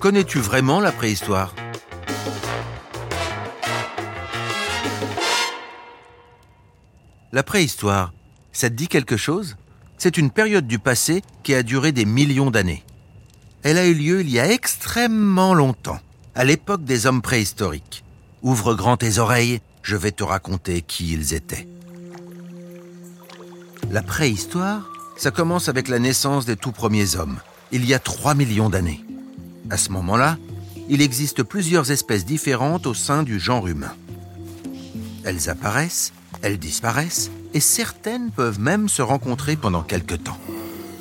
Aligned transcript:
Connais-tu 0.00 0.38
vraiment 0.38 0.78
la 0.78 0.92
préhistoire? 0.92 1.52
La 7.32 7.42
préhistoire, 7.42 8.12
ça 8.52 8.70
te 8.70 8.74
dit 8.74 8.86
quelque 8.86 9.16
chose? 9.16 9.56
C'est 9.96 10.16
une 10.16 10.30
période 10.30 10.68
du 10.68 10.78
passé 10.78 11.22
qui 11.42 11.52
a 11.52 11.64
duré 11.64 11.90
des 11.90 12.04
millions 12.04 12.52
d'années. 12.52 12.84
Elle 13.64 13.76
a 13.76 13.86
eu 13.86 13.94
lieu 13.94 14.20
il 14.20 14.30
y 14.30 14.38
a 14.38 14.48
extrêmement 14.48 15.52
longtemps, 15.52 15.98
à 16.36 16.44
l'époque 16.44 16.84
des 16.84 17.06
hommes 17.06 17.20
préhistoriques. 17.20 18.04
Ouvre 18.42 18.76
grand 18.76 18.98
tes 18.98 19.18
oreilles, 19.18 19.60
je 19.82 19.96
vais 19.96 20.12
te 20.12 20.22
raconter 20.22 20.80
qui 20.80 21.12
ils 21.12 21.34
étaient. 21.34 21.66
La 23.90 24.02
préhistoire, 24.02 24.88
ça 25.16 25.32
commence 25.32 25.68
avec 25.68 25.88
la 25.88 25.98
naissance 25.98 26.46
des 26.46 26.54
tout 26.54 26.72
premiers 26.72 27.16
hommes, 27.16 27.40
il 27.72 27.84
y 27.84 27.94
a 27.94 27.98
3 27.98 28.34
millions 28.34 28.70
d'années. 28.70 29.04
À 29.70 29.76
ce 29.76 29.90
moment-là, 29.92 30.38
il 30.88 31.02
existe 31.02 31.42
plusieurs 31.42 31.90
espèces 31.90 32.24
différentes 32.24 32.86
au 32.86 32.94
sein 32.94 33.22
du 33.22 33.38
genre 33.38 33.66
humain. 33.66 33.94
Elles 35.24 35.50
apparaissent, 35.50 36.12
elles 36.42 36.58
disparaissent, 36.58 37.30
et 37.52 37.60
certaines 37.60 38.30
peuvent 38.30 38.60
même 38.60 38.88
se 38.88 39.02
rencontrer 39.02 39.56
pendant 39.56 39.82
quelque 39.82 40.14
temps. 40.14 40.38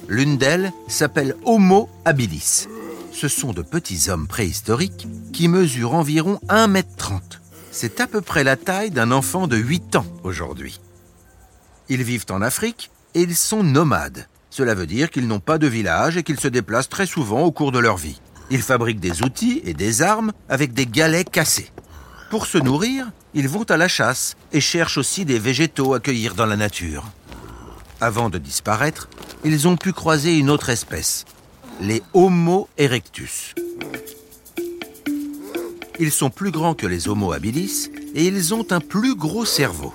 L'une 0.10 0.38
d'elles 0.38 0.72
s'appelle 0.88 1.36
Homo 1.46 1.90
habilis. 2.06 2.68
Ce 3.14 3.28
sont 3.28 3.54
de 3.54 3.62
petits 3.62 4.10
hommes 4.10 4.28
préhistoriques 4.28 5.08
qui 5.34 5.48
mesurent 5.48 5.94
environ 5.94 6.40
1m30. 6.50 7.22
C'est 7.72 8.00
à 8.00 8.08
peu 8.08 8.22
près 8.22 8.44
la 8.44 8.56
taille 8.56 8.92
d'un 8.92 9.12
enfant 9.12 9.48
de 9.48 9.58
8 9.58 9.96
ans 9.96 10.06
aujourd'hui. 10.24 10.80
Ils 11.90 12.04
vivent 12.04 12.26
en 12.30 12.42
Afrique 12.42 12.92
et 13.16 13.22
ils 13.22 13.36
sont 13.36 13.64
nomades. 13.64 14.28
Cela 14.50 14.76
veut 14.76 14.88
dire 14.88 15.10
qu'ils 15.10 15.28
n'ont 15.28 15.40
pas 15.40 15.58
de 15.58 15.68
village 15.68 16.18
et 16.18 16.24
qu'ils 16.24 16.40
se 16.40 16.48
déplacent 16.48 16.90
très 16.90 17.06
souvent 17.06 17.42
au 17.44 17.52
cours 17.52 17.72
de 17.72 17.80
leur 17.80 17.98
vie. 17.98 18.20
Ils 18.50 18.62
fabriquent 18.62 19.00
des 19.00 19.24
outils 19.24 19.62
et 19.66 19.74
des 19.74 20.02
armes 20.02 20.32
avec 20.50 20.74
des 20.74 20.86
galets 20.86 21.30
cassés. 21.30 21.72
Pour 22.30 22.46
se 22.46 22.58
nourrir, 22.58 23.10
ils 23.34 23.48
vont 23.48 23.64
à 23.64 23.78
la 23.78 23.88
chasse 23.88 24.36
et 24.52 24.62
cherchent 24.62 24.98
aussi 24.98 25.26
des 25.26 25.40
végétaux 25.40 25.94
à 25.94 26.00
cueillir 26.00 26.36
dans 26.36 26.46
la 26.46 26.56
nature. 26.56 27.06
Avant 28.00 28.30
de 28.30 28.38
disparaître, 28.38 29.10
ils 29.44 29.68
ont 29.68 29.78
pu 29.78 29.94
croiser 29.94 30.38
une 30.38 30.50
autre 30.50 30.70
espèce, 30.70 31.26
les 31.82 32.04
Homo 32.14 32.70
erectus. 32.78 33.56
Ils 36.00 36.12
sont 36.12 36.30
plus 36.30 36.52
grands 36.52 36.76
que 36.76 36.86
les 36.86 37.08
Homo 37.08 37.32
habilis 37.32 37.90
et 38.14 38.28
ils 38.28 38.54
ont 38.54 38.66
un 38.72 38.80
plus 38.80 39.16
gros 39.16 39.46
cerveau. 39.46 39.94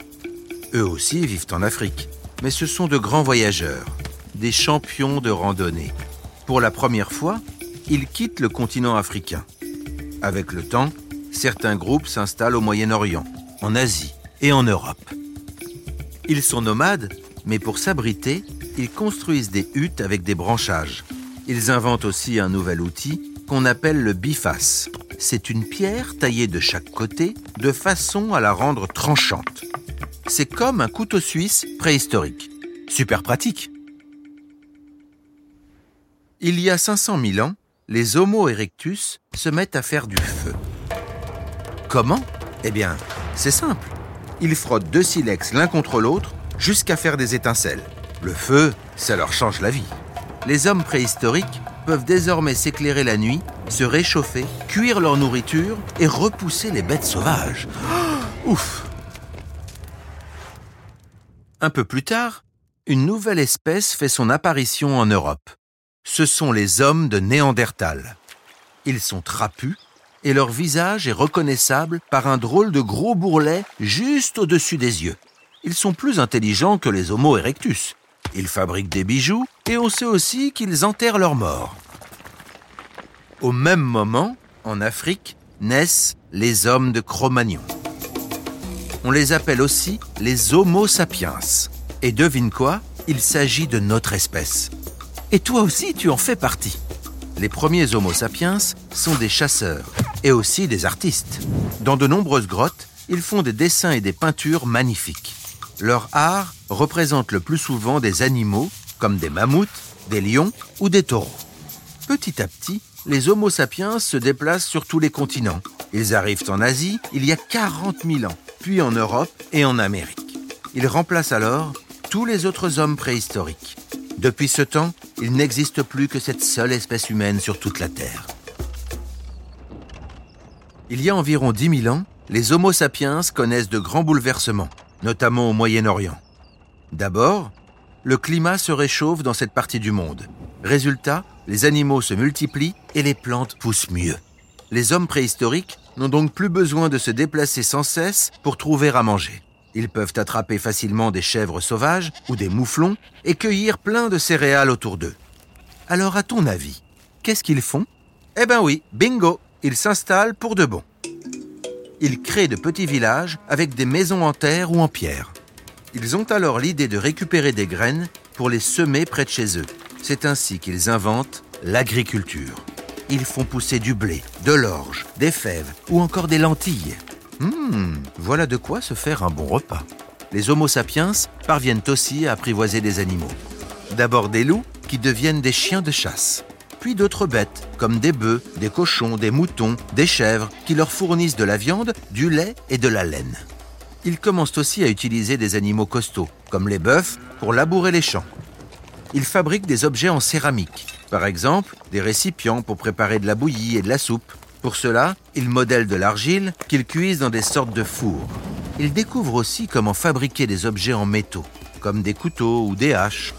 Eux 0.75 0.87
aussi 0.87 1.25
vivent 1.27 1.47
en 1.53 1.63
Afrique, 1.63 2.09
mais 2.43 2.51
ce 2.51 2.67
sont 2.67 2.89
de 2.89 2.99
grands 2.99 3.23
voyageurs, 3.23 3.85
des 4.35 4.53
champions 4.53 5.21
de 5.21 5.31
randonnée. 5.31 5.93
Pour 6.47 6.61
la 6.61 6.71
première 6.71 7.13
fois, 7.13 7.41
ils 7.89 8.07
quittent 8.07 8.41
le 8.41 8.49
continent 8.49 8.97
africain. 8.97 9.45
Avec 10.23 10.53
le 10.53 10.63
temps, 10.63 10.93
certains 11.31 11.77
groupes 11.77 12.07
s'installent 12.07 12.57
au 12.57 12.61
Moyen-Orient, 12.61 13.25
en 13.61 13.75
Asie 13.75 14.13
et 14.41 14.53
en 14.53 14.63
Europe. 14.63 15.11
Ils 16.29 16.43
sont 16.43 16.63
nomades, 16.63 17.13
mais 17.47 17.59
pour 17.59 17.79
s'abriter, 17.79 18.45
ils 18.79 18.91
construisent 18.91 19.51
des 19.51 19.69
huttes 19.75 20.01
avec 20.01 20.23
des 20.23 20.35
branchages. 20.35 21.05
Ils 21.49 21.71
inventent 21.71 22.05
aussi 22.05 22.39
un 22.39 22.49
nouvel 22.49 22.81
outil 22.81 23.21
qu'on 23.49 23.65
appelle 23.65 24.03
le 24.03 24.13
biface. 24.13 24.89
C'est 25.19 25.51
une 25.51 25.65
pierre 25.65 26.17
taillée 26.17 26.47
de 26.47 26.61
chaque 26.61 26.91
côté 26.91 27.35
de 27.59 27.73
façon 27.73 28.33
à 28.33 28.41
la 28.41 28.53
rendre 28.53 28.87
tranchante. 28.87 29.65
C'est 30.27 30.47
comme 30.47 30.81
un 30.81 30.89
couteau 30.89 31.21
suisse 31.21 31.67
préhistorique. 31.79 32.51
Super 32.89 33.23
pratique. 33.23 33.71
Il 36.41 36.59
y 36.59 36.71
a 36.71 36.79
500 36.79 37.21
000 37.21 37.47
ans, 37.47 37.55
les 37.93 38.17
Homo 38.17 38.49
erectus 38.49 39.21
se 39.35 39.51
mettent 39.51 39.77
à 39.77 39.83
faire 39.83 40.07
du 40.07 40.17
feu. 40.17 40.55
Comment? 41.91 42.25
Eh 42.65 42.71
bien, 42.71 42.97
c'est 43.35 43.51
simple. 43.51 43.87
Ils 44.41 44.57
frottent 44.57 44.89
deux 44.89 45.03
silex 45.03 45.53
l'un 45.53 45.67
contre 45.67 46.01
l'autre 46.01 46.33
jusqu'à 46.57 46.97
faire 46.97 47.19
des 47.19 47.35
étincelles. 47.35 47.83
Le 48.23 48.33
feu, 48.33 48.73
ça 48.97 49.15
leur 49.15 49.35
change 49.35 49.61
la 49.61 49.69
vie. 49.69 49.85
Les 50.47 50.67
hommes 50.67 50.83
préhistoriques 50.83 51.61
peuvent 51.85 52.07
désormais 52.07 52.55
s'éclairer 52.55 53.05
la 53.05 53.19
nuit, 53.19 53.41
se 53.69 53.85
réchauffer, 53.85 54.47
cuire 54.69 54.99
leur 54.99 55.19
nourriture 55.19 55.77
et 56.01 56.07
repousser 56.07 56.71
les 56.71 56.81
bêtes 56.81 57.05
sauvages. 57.05 57.69
ouf 58.47 58.87
Un 61.61 61.69
peu 61.69 61.85
plus 61.85 62.05
tard, 62.05 62.43
une 62.87 63.05
nouvelle 63.05 63.39
espèce 63.39 63.93
fait 63.93 64.09
son 64.09 64.31
apparition 64.31 64.99
en 64.99 65.05
Europe. 65.05 65.51
Ce 66.05 66.27
sont 66.27 66.53
les 66.53 66.81
hommes 66.81 67.09
de 67.09 67.21
Néandertal. 67.21 68.17
Ils 68.85 69.01
sont 69.01 69.23
trapus 69.23 69.77
et 70.25 70.35
leur 70.35 70.51
visage 70.51 71.09
est 71.09 71.13
reconnaissable 71.13 72.01
par 72.11 72.27
un 72.27 72.39
drôle 72.39 72.73
de 72.73 72.81
gros 72.81 73.15
bourrelet 73.15 73.65
juste 73.81 74.39
au-dessus 74.39 74.79
des 74.79 75.05
yeux. 75.05 75.17
Ils 75.65 75.75
sont 75.75 75.95
plus 75.95 76.19
intelligents 76.21 76.79
que 76.79 76.89
les 76.89 77.11
Homo 77.11 77.37
erectus. 77.39 77.95
Ils 78.35 78.49
fabriquent 78.49 78.89
des 78.89 79.05
bijoux 79.05 79.47
et 79.69 79.79
on 79.79 79.89
sait 79.89 80.05
aussi 80.05 80.53
qu'ils 80.53 80.85
enterrent 80.85 81.19
leurs 81.19 81.35
morts. 81.35 81.77
Au 83.41 83.53
même 83.53 83.81
moment, 83.81 84.37
en 84.65 84.81
Afrique, 84.81 85.37
naissent 85.61 86.17
les 86.33 86.67
hommes 86.67 86.93
de 86.93 87.01
Cro-Magnon. 87.01 87.63
On 89.05 89.11
les 89.11 89.33
appelle 89.33 89.61
aussi 89.61 89.99
les 90.21 90.55
Homo 90.55 90.87
sapiens. 90.87 91.39
Et 92.03 92.13
devine 92.13 92.51
quoi? 92.51 92.81
Il 93.09 93.21
s'agit 93.21 93.67
de 93.67 93.79
notre 93.79 94.13
espèce. 94.13 94.71
Et 95.35 95.41
toi 95.41 95.63
aussi, 95.63 95.95
tu 95.95 96.11
en 96.11 96.19
fais 96.19 96.37
partie. 96.37 96.79
Les 97.39 97.49
premiers 97.49 97.95
Homo 97.95 98.13
sapiens 98.13 98.59
sont 98.93 99.15
des 99.15 99.31
chasseurs 99.31 99.91
et 100.25 100.31
aussi 100.31 100.69
des 100.69 100.85
artistes. 100.85 101.41
Dans 101.81 101.97
de 101.97 102.07
nombreuses 102.07 102.47
grottes, 102.47 102.87
ils 103.09 103.23
font 103.23 103.41
des 103.41 103.55
dessins 103.55 103.93
et 103.93 104.03
des 104.03 104.13
peintures 104.13 104.67
magnifiques. 104.67 105.35
Leur 105.81 106.11
art 106.13 106.55
représente 106.69 107.33
le 107.33 107.41
plus 107.41 107.57
souvent 107.57 107.99
des 107.99 108.21
animaux 108.21 108.71
comme 108.99 109.17
des 109.17 109.31
mammouths, 109.31 109.69
des 110.11 110.21
lions 110.21 110.53
ou 110.81 110.91
des 110.91 111.03
taureaux. 111.03 111.35
Petit 112.07 112.43
à 112.43 112.47
petit, 112.47 112.83
les 113.07 113.31
Homo 113.31 113.49
sapiens 113.49 113.99
se 114.01 114.19
déplacent 114.19 114.67
sur 114.67 114.85
tous 114.85 114.99
les 114.99 115.11
continents. 115.11 115.63
Ils 115.95 116.15
arrivent 116.15 116.45
en 116.51 116.61
Asie 116.61 116.99
il 117.15 117.25
y 117.25 117.33
a 117.33 117.37
40 117.37 118.05
000 118.05 118.31
ans, 118.31 118.37
puis 118.61 118.83
en 118.83 118.93
Europe 118.93 119.33
et 119.53 119.65
en 119.65 119.79
Amérique. 119.79 120.39
Ils 120.75 120.87
remplacent 120.87 121.33
alors 121.33 121.73
tous 122.11 122.27
les 122.27 122.45
autres 122.45 122.79
hommes 122.79 122.97
préhistoriques. 122.97 123.77
Depuis 124.19 124.49
ce 124.49 124.63
temps, 124.63 124.93
il 125.21 125.33
n'existe 125.33 125.83
plus 125.83 126.09
que 126.09 126.19
cette 126.19 126.43
seule 126.43 126.73
espèce 126.73 127.11
humaine 127.11 127.41
sur 127.41 127.59
toute 127.59 127.81
la 127.81 127.89
Terre. 127.89 128.27
Il 130.91 131.01
y 131.01 131.11
a 131.11 131.17
environ 131.17 131.53
10 131.53 131.83
000 131.83 131.95
ans, 131.95 132.05
les 132.29 132.53
Homo 132.53 132.73
sapiens 132.73 133.21
connaissent 133.35 133.69
de 133.69 133.79
grands 133.79 134.05
bouleversements, 134.05 134.69
notamment 135.03 135.49
au 135.51 135.53
Moyen-Orient. 135.53 136.19
D'abord, 136.93 137.51
le 138.05 138.17
climat 138.17 138.59
se 138.59 138.73
réchauffe 138.73 139.23
dans 139.23 139.35
cette 139.35 139.53
partie 139.53 139.81
du 139.81 139.93
monde. 139.93 140.27
Résultat, 140.63 141.25
les 141.47 141.65
animaux 141.65 142.01
se 142.01 142.15
multiplient 142.15 142.75
et 142.95 143.03
les 143.03 143.15
plantes 143.15 143.57
poussent 143.59 143.91
mieux. 143.91 144.17
Les 144.71 144.93
hommes 144.93 145.07
préhistoriques 145.07 145.79
n'ont 145.97 146.09
donc 146.09 146.33
plus 146.33 146.49
besoin 146.49 146.89
de 146.89 146.99
se 146.99 147.11
déplacer 147.11 147.63
sans 147.63 147.83
cesse 147.83 148.31
pour 148.43 148.57
trouver 148.57 148.91
à 148.91 149.03
manger. 149.03 149.43
Ils 149.75 149.89
peuvent 149.89 150.13
attraper 150.17 150.59
facilement 150.59 151.11
des 151.11 151.23
chèvres 151.23 151.61
sauvages 151.61 152.13
ou 152.29 152.37
des 152.37 152.49
mouflons 152.49 152.97
et 153.25 153.35
cueillir 153.35 153.79
plein 153.79 154.09
de 154.09 154.19
céréales 154.19 154.71
autour 154.71 154.99
d'eux. 154.99 155.15
Alors 155.89 156.17
à 156.17 156.23
ton 156.23 156.47
avis, 156.47 156.83
qu'est-ce 157.23 157.43
qu'ils 157.45 157.63
font? 157.63 157.87
Eh 158.41 158.47
ben 158.47 158.61
oui, 158.61 158.83
bingo, 158.93 159.41
ils 159.63 159.77
s'installent 159.77 160.35
pour 160.35 160.55
de 160.55 160.65
bon. 160.65 160.83
Ils 162.01 162.21
créent 162.21 162.49
de 162.49 162.57
petits 162.57 162.87
villages 162.87 163.39
avec 163.49 163.75
des 163.75 163.87
maisons 163.87 164.25
en 164.25 164.33
terre 164.33 164.73
ou 164.73 164.81
en 164.81 164.89
pierre. 164.89 165.33
Ils 165.95 166.17
ont 166.17 166.25
alors 166.25 166.59
l'idée 166.59 166.89
de 166.89 166.99
récupérer 166.99 167.53
des 167.53 167.67
graines 167.67 168.09
pour 168.35 168.51
les 168.51 168.61
semer 168.61 169.05
près 169.05 169.25
de 169.25 169.31
chez 169.31 169.59
eux. 169.59 169.67
C'est 170.03 170.25
ainsi 170.25 170.59
qu'ils 170.59 170.91
inventent 170.91 171.45
l'agriculture. 171.63 172.65
Ils 173.09 173.25
font 173.25 173.45
pousser 173.45 173.79
du 173.79 173.95
blé, 173.95 174.23
de 174.45 174.53
l'orge, 174.53 175.07
des 175.19 175.31
fèves 175.31 175.73
ou 175.91 176.01
encore 176.01 176.29
des 176.29 176.39
lentilles. 176.39 176.97
Hum, 177.43 177.97
voilà 178.19 178.47
de 178.47 178.57
quoi 178.57 178.81
se 178.81 178.95
faire 178.95 179.25
un 179.25 179.31
bon 179.31 179.47
repas. 179.47 179.83
Les 180.31 180.49
Homo 180.49 180.69
sapiens 180.69 181.11
parviennent 181.45 181.83
aussi 181.89 182.29
à 182.29 182.33
apprivoiser 182.33 182.81
des 182.81 183.01
animaux. 183.01 183.33
D'abord 183.97 184.29
des 184.29 184.45
loups 184.45 184.65
qui 184.87 184.99
deviennent 184.99 185.41
des 185.41 185.51
chiens 185.51 185.83
de 185.83 185.91
chasse, 185.91 186.45
puis 186.79 186.95
d'autres 186.95 187.27
bêtes 187.27 187.69
comme 187.79 187.99
des 187.99 188.13
bœufs, 188.13 188.43
des 188.59 188.71
cochons, 188.71 189.17
des 189.17 189.33
moutons, 189.33 189.77
des 189.95 190.07
chèvres 190.07 190.51
qui 190.67 190.77
leur 190.77 190.93
fournissent 190.93 191.35
de 191.35 191.43
la 191.43 191.57
viande, 191.57 191.93
du 192.13 192.31
lait 192.31 192.55
et 192.71 192.79
de 192.79 192.89
la 192.89 193.03
laine. 193.03 193.37
Ils 194.05 194.19
commencent 194.19 194.59
aussi 194.59 194.85
à 194.85 194.89
utiliser 194.89 195.37
des 195.37 195.57
animaux 195.57 195.87
costauds, 195.87 196.29
comme 196.51 196.69
les 196.69 196.79
bœufs, 196.79 197.19
pour 197.41 197.53
labourer 197.53 197.91
les 197.91 198.03
champs. 198.03 198.25
Ils 199.15 199.25
fabriquent 199.25 199.67
des 199.67 199.85
objets 199.85 200.09
en 200.09 200.21
céramique, 200.21 200.87
par 201.11 201.27
exemple 201.27 201.77
des 201.91 202.01
récipients 202.01 202.63
pour 202.63 202.77
préparer 202.77 203.19
de 203.19 203.27
la 203.27 203.35
bouillie 203.35 203.77
et 203.77 203.83
de 203.83 203.89
la 203.89 203.99
soupe, 203.99 204.33
pour 204.63 204.77
cela, 204.77 205.17
ils 205.35 205.49
modèlent 205.49 205.89
de 205.89 205.97
l'argile 205.97 206.55
qu'ils 206.69 206.85
cuisent 206.85 207.19
dans 207.19 207.31
des 207.31 207.43
sortes 207.43 207.75
de 207.75 207.83
fours. 207.83 208.29
Ils 208.79 208.93
découvrent 208.93 209.35
aussi 209.35 209.67
comment 209.67 209.93
fabriquer 209.93 210.47
des 210.47 210.67
objets 210.67 210.93
en 210.93 211.05
métaux, 211.05 211.45
comme 211.81 212.03
des 212.03 212.15
couteaux 212.15 212.67
ou 212.67 212.77
des 212.77 212.95
haches. 212.95 213.35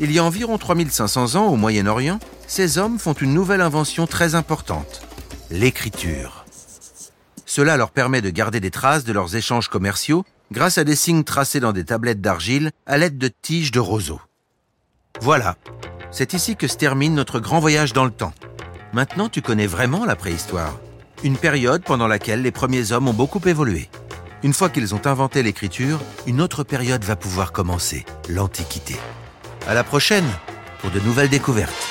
Il 0.00 0.12
y 0.12 0.18
a 0.18 0.24
environ 0.24 0.58
3500 0.58 1.34
ans 1.34 1.46
au 1.46 1.56
Moyen-Orient, 1.56 2.20
ces 2.46 2.76
hommes 2.76 2.98
font 2.98 3.14
une 3.14 3.32
nouvelle 3.32 3.62
invention 3.62 4.06
très 4.06 4.34
importante, 4.34 5.00
l'écriture. 5.50 6.44
Cela 7.46 7.78
leur 7.78 7.90
permet 7.90 8.20
de 8.20 8.28
garder 8.28 8.60
des 8.60 8.70
traces 8.70 9.04
de 9.04 9.14
leurs 9.14 9.34
échanges 9.34 9.68
commerciaux 9.68 10.24
grâce 10.52 10.76
à 10.76 10.84
des 10.84 10.94
signes 10.94 11.24
tracés 11.24 11.60
dans 11.60 11.72
des 11.72 11.84
tablettes 11.84 12.20
d'argile 12.20 12.70
à 12.84 12.98
l'aide 12.98 13.16
de 13.16 13.28
tiges 13.28 13.70
de 13.70 13.80
roseau. 13.80 14.20
Voilà, 15.22 15.56
c'est 16.10 16.34
ici 16.34 16.54
que 16.54 16.68
se 16.68 16.76
termine 16.76 17.14
notre 17.14 17.40
grand 17.40 17.60
voyage 17.60 17.94
dans 17.94 18.04
le 18.04 18.10
temps. 18.10 18.34
Maintenant, 18.96 19.28
tu 19.28 19.42
connais 19.42 19.66
vraiment 19.66 20.06
la 20.06 20.16
préhistoire, 20.16 20.74
une 21.22 21.36
période 21.36 21.84
pendant 21.84 22.06
laquelle 22.08 22.40
les 22.40 22.50
premiers 22.50 22.92
hommes 22.92 23.08
ont 23.08 23.12
beaucoup 23.12 23.46
évolué. 23.46 23.90
Une 24.42 24.54
fois 24.54 24.70
qu'ils 24.70 24.94
ont 24.94 25.06
inventé 25.06 25.42
l'écriture, 25.42 26.00
une 26.26 26.40
autre 26.40 26.64
période 26.64 27.04
va 27.04 27.14
pouvoir 27.14 27.52
commencer, 27.52 28.06
l'Antiquité. 28.30 28.96
À 29.68 29.74
la 29.74 29.84
prochaine 29.84 30.24
pour 30.78 30.90
de 30.90 31.00
nouvelles 31.00 31.28
découvertes. 31.28 31.85